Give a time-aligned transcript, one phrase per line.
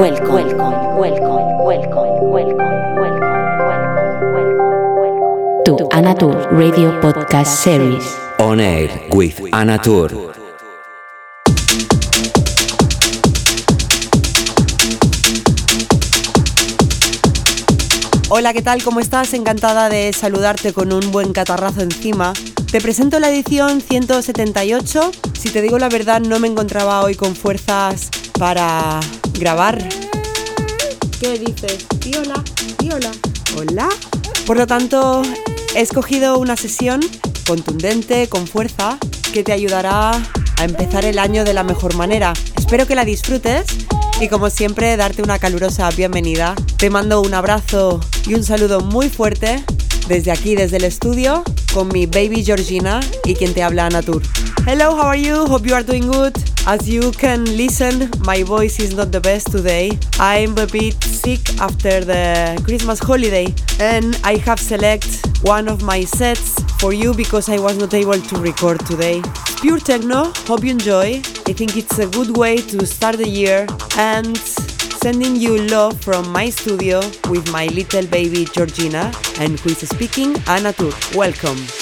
[0.00, 0.32] welcome,
[0.96, 3.20] welcome, welcome, welcome, welcome, welcome,
[4.32, 8.16] welcome, to Anatur Radio Podcast Series.
[8.38, 10.32] On air with Anatur.
[18.30, 18.82] Hola, ¿qué tal?
[18.82, 19.34] ¿Cómo estás?
[19.34, 22.32] Encantada de saludarte con un buen catarrazo encima.
[22.72, 25.10] Te presento la edición 178.
[25.38, 29.00] Si te digo la verdad, no me encontraba hoy con fuerzas para
[29.40, 29.82] grabar.
[31.18, 31.86] ¿Qué dices?
[32.18, 32.44] Hola,
[32.92, 33.10] hola,
[33.56, 33.88] hola.
[34.46, 35.22] Por lo tanto,
[35.74, 37.00] he escogido una sesión
[37.46, 38.98] contundente, con fuerza,
[39.32, 42.34] que te ayudará a empezar el año de la mejor manera.
[42.56, 43.64] Espero que la disfrutes
[44.20, 46.54] y como siempre darte una calurosa bienvenida.
[46.76, 49.64] Te mando un abrazo y un saludo muy fuerte
[50.10, 54.20] desde aquí, desde el estudio, con mi baby Georgina y quien te habla Natur.
[54.66, 55.46] Hello, how are you?
[55.46, 56.36] Hope you are doing good.
[56.66, 59.96] As you can listen, my voice is not the best today.
[60.18, 66.04] I'm a bit sick after the Christmas holiday and I have selected one of my
[66.04, 69.22] sets for you because I was not able to record today.
[69.60, 71.22] Pure techno, hope you enjoy.
[71.46, 73.64] I think it's a good way to start the year
[73.96, 74.36] and
[75.02, 80.36] sending you love from my studio with my little baby Georgina and who is speaking
[80.46, 80.92] Anna Tur.
[81.14, 81.79] Welcome.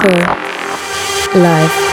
[0.00, 1.42] Soul.
[1.42, 1.89] Live.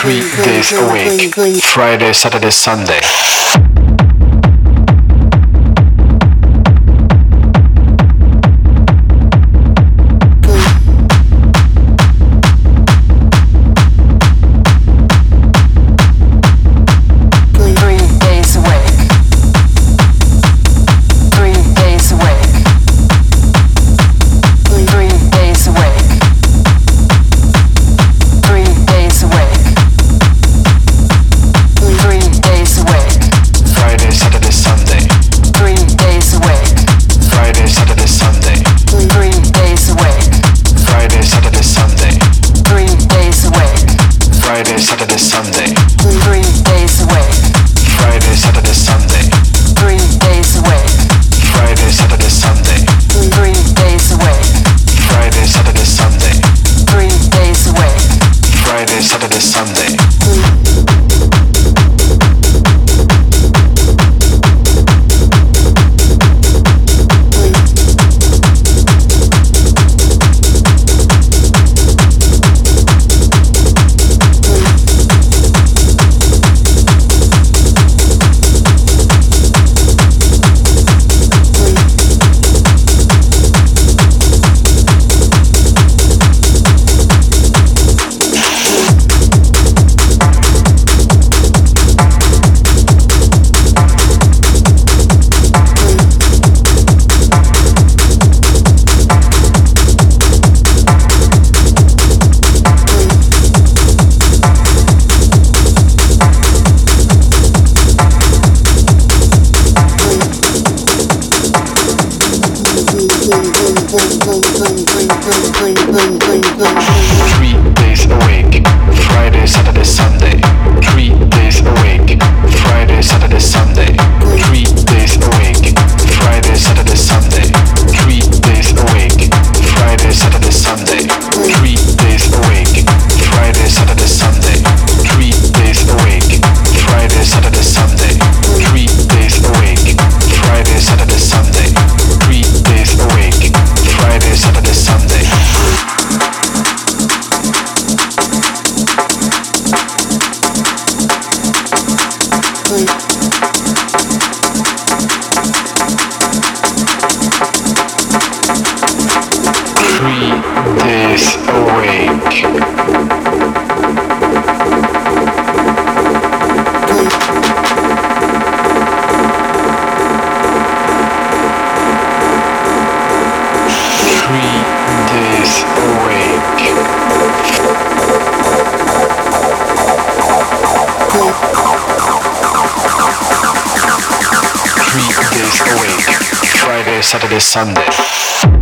[0.00, 3.00] Three days a week, Friday, Saturday, Sunday.
[115.36, 115.74] Three
[117.74, 118.66] days a week,
[119.04, 120.55] Friday, Saturday, Sunday.
[187.06, 188.55] Saturday, Sunday.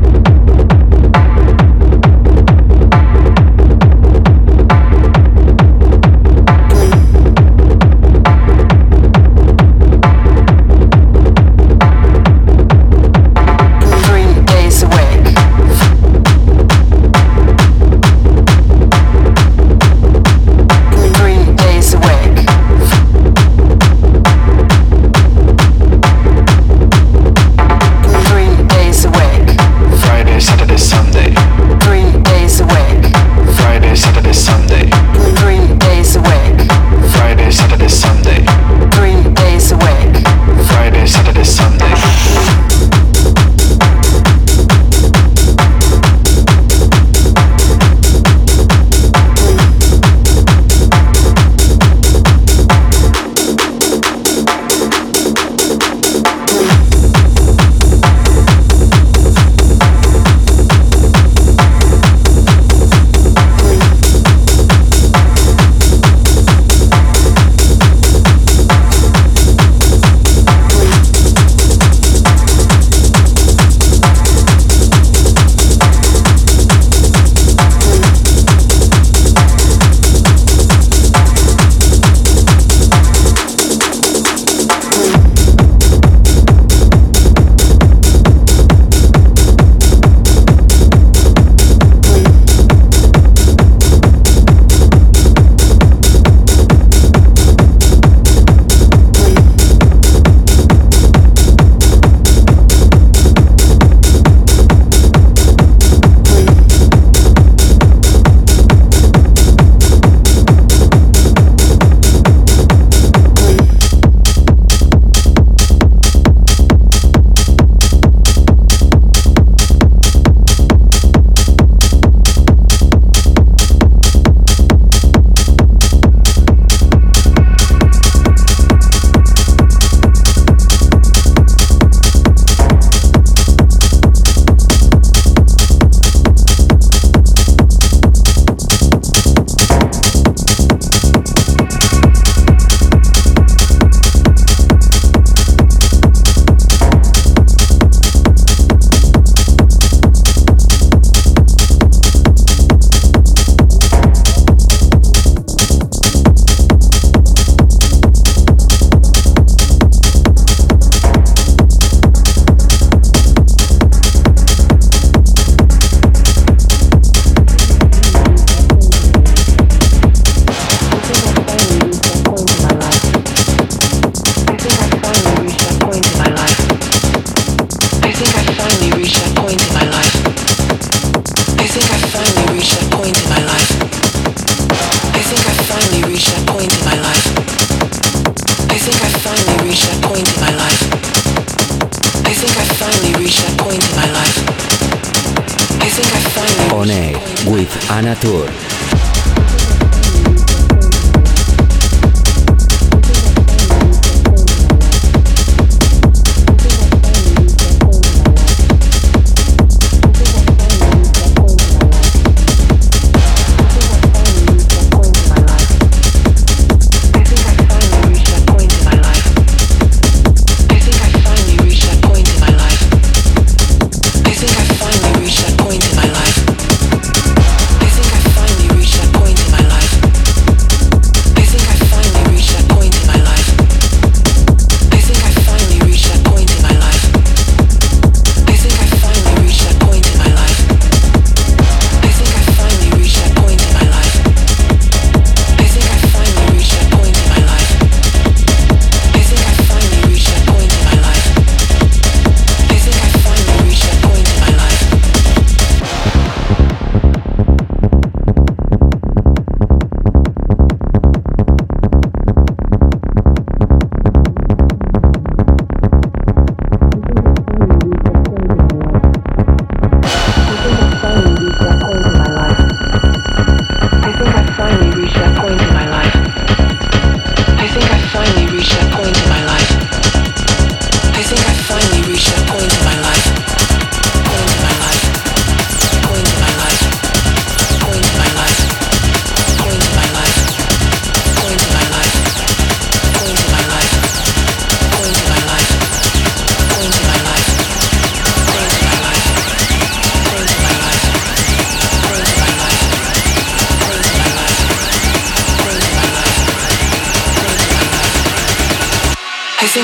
[198.21, 198.31] 对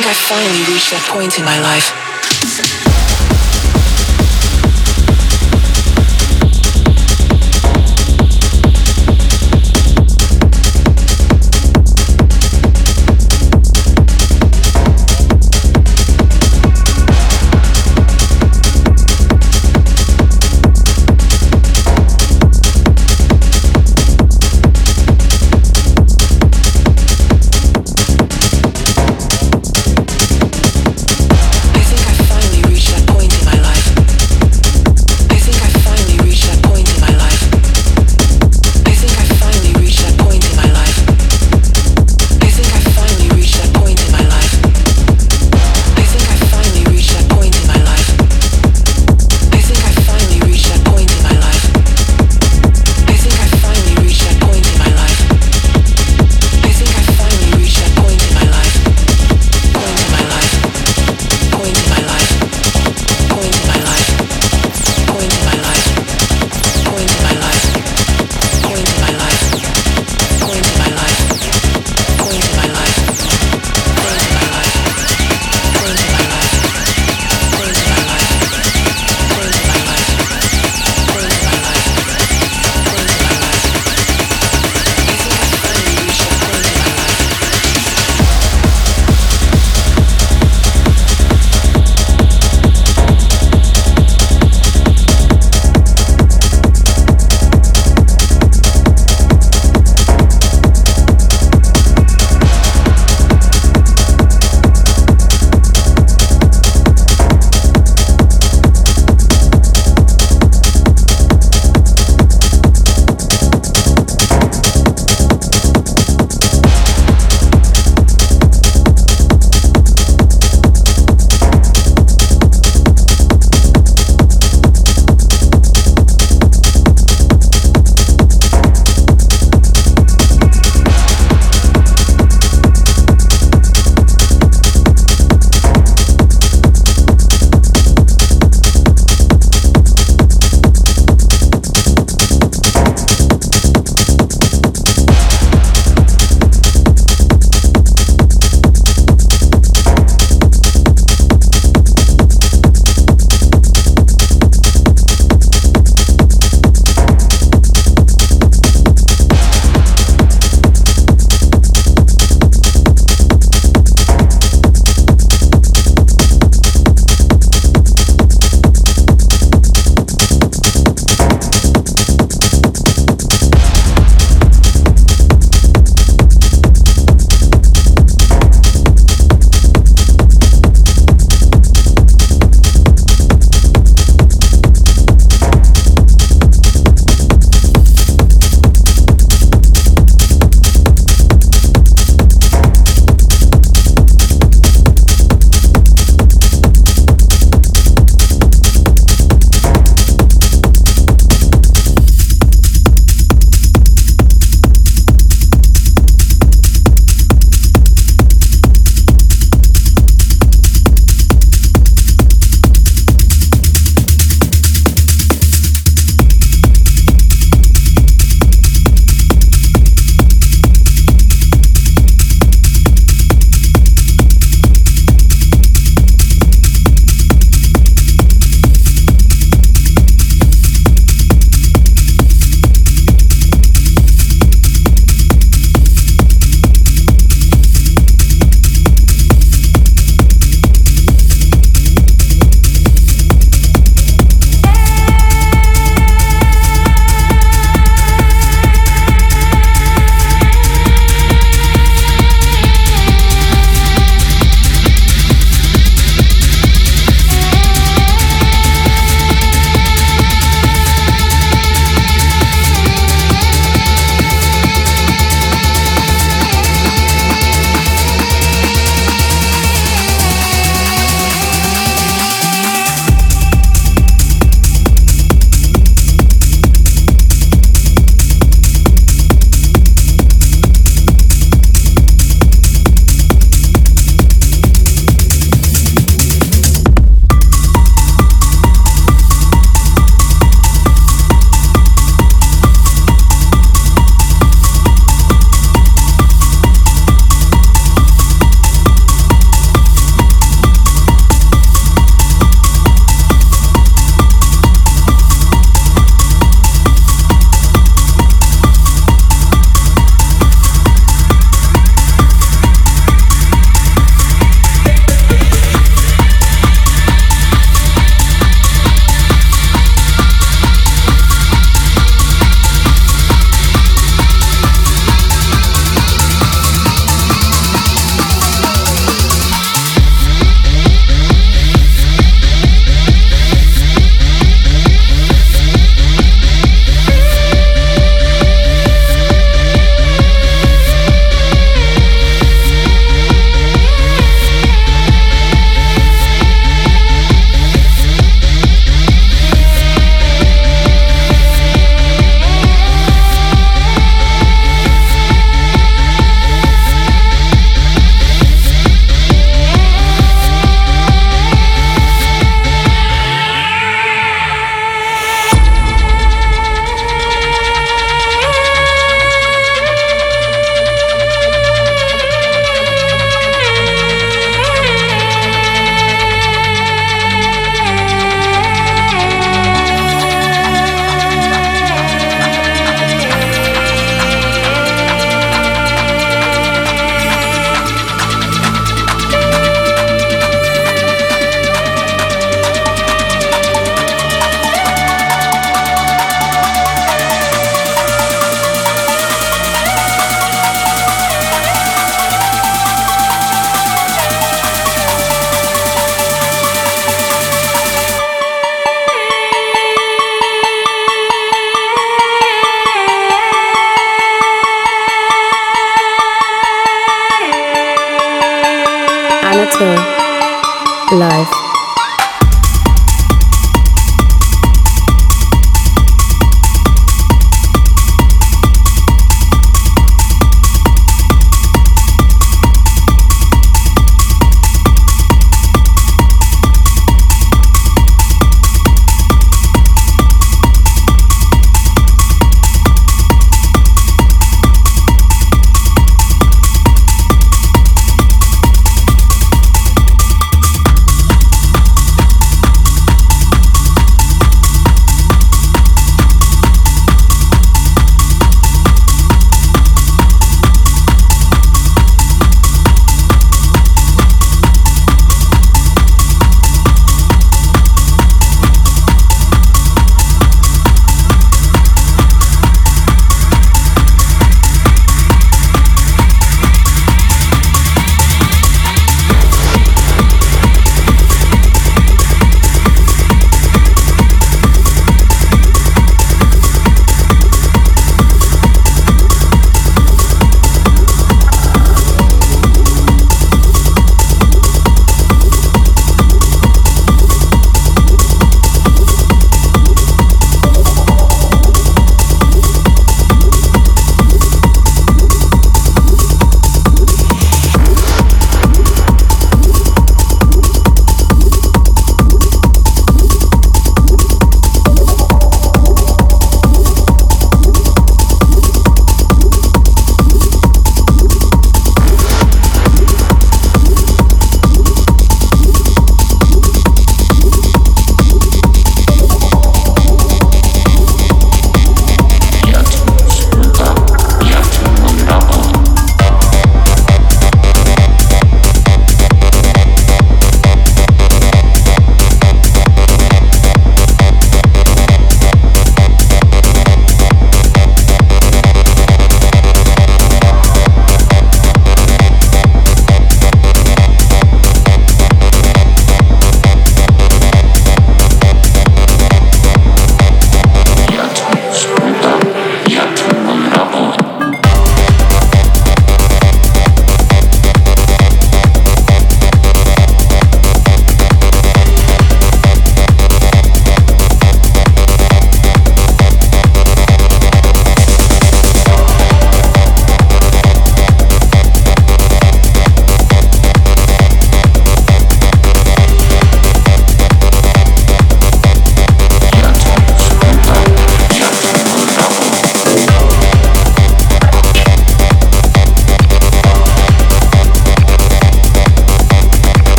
[0.00, 2.09] think I finally reached that point in my life.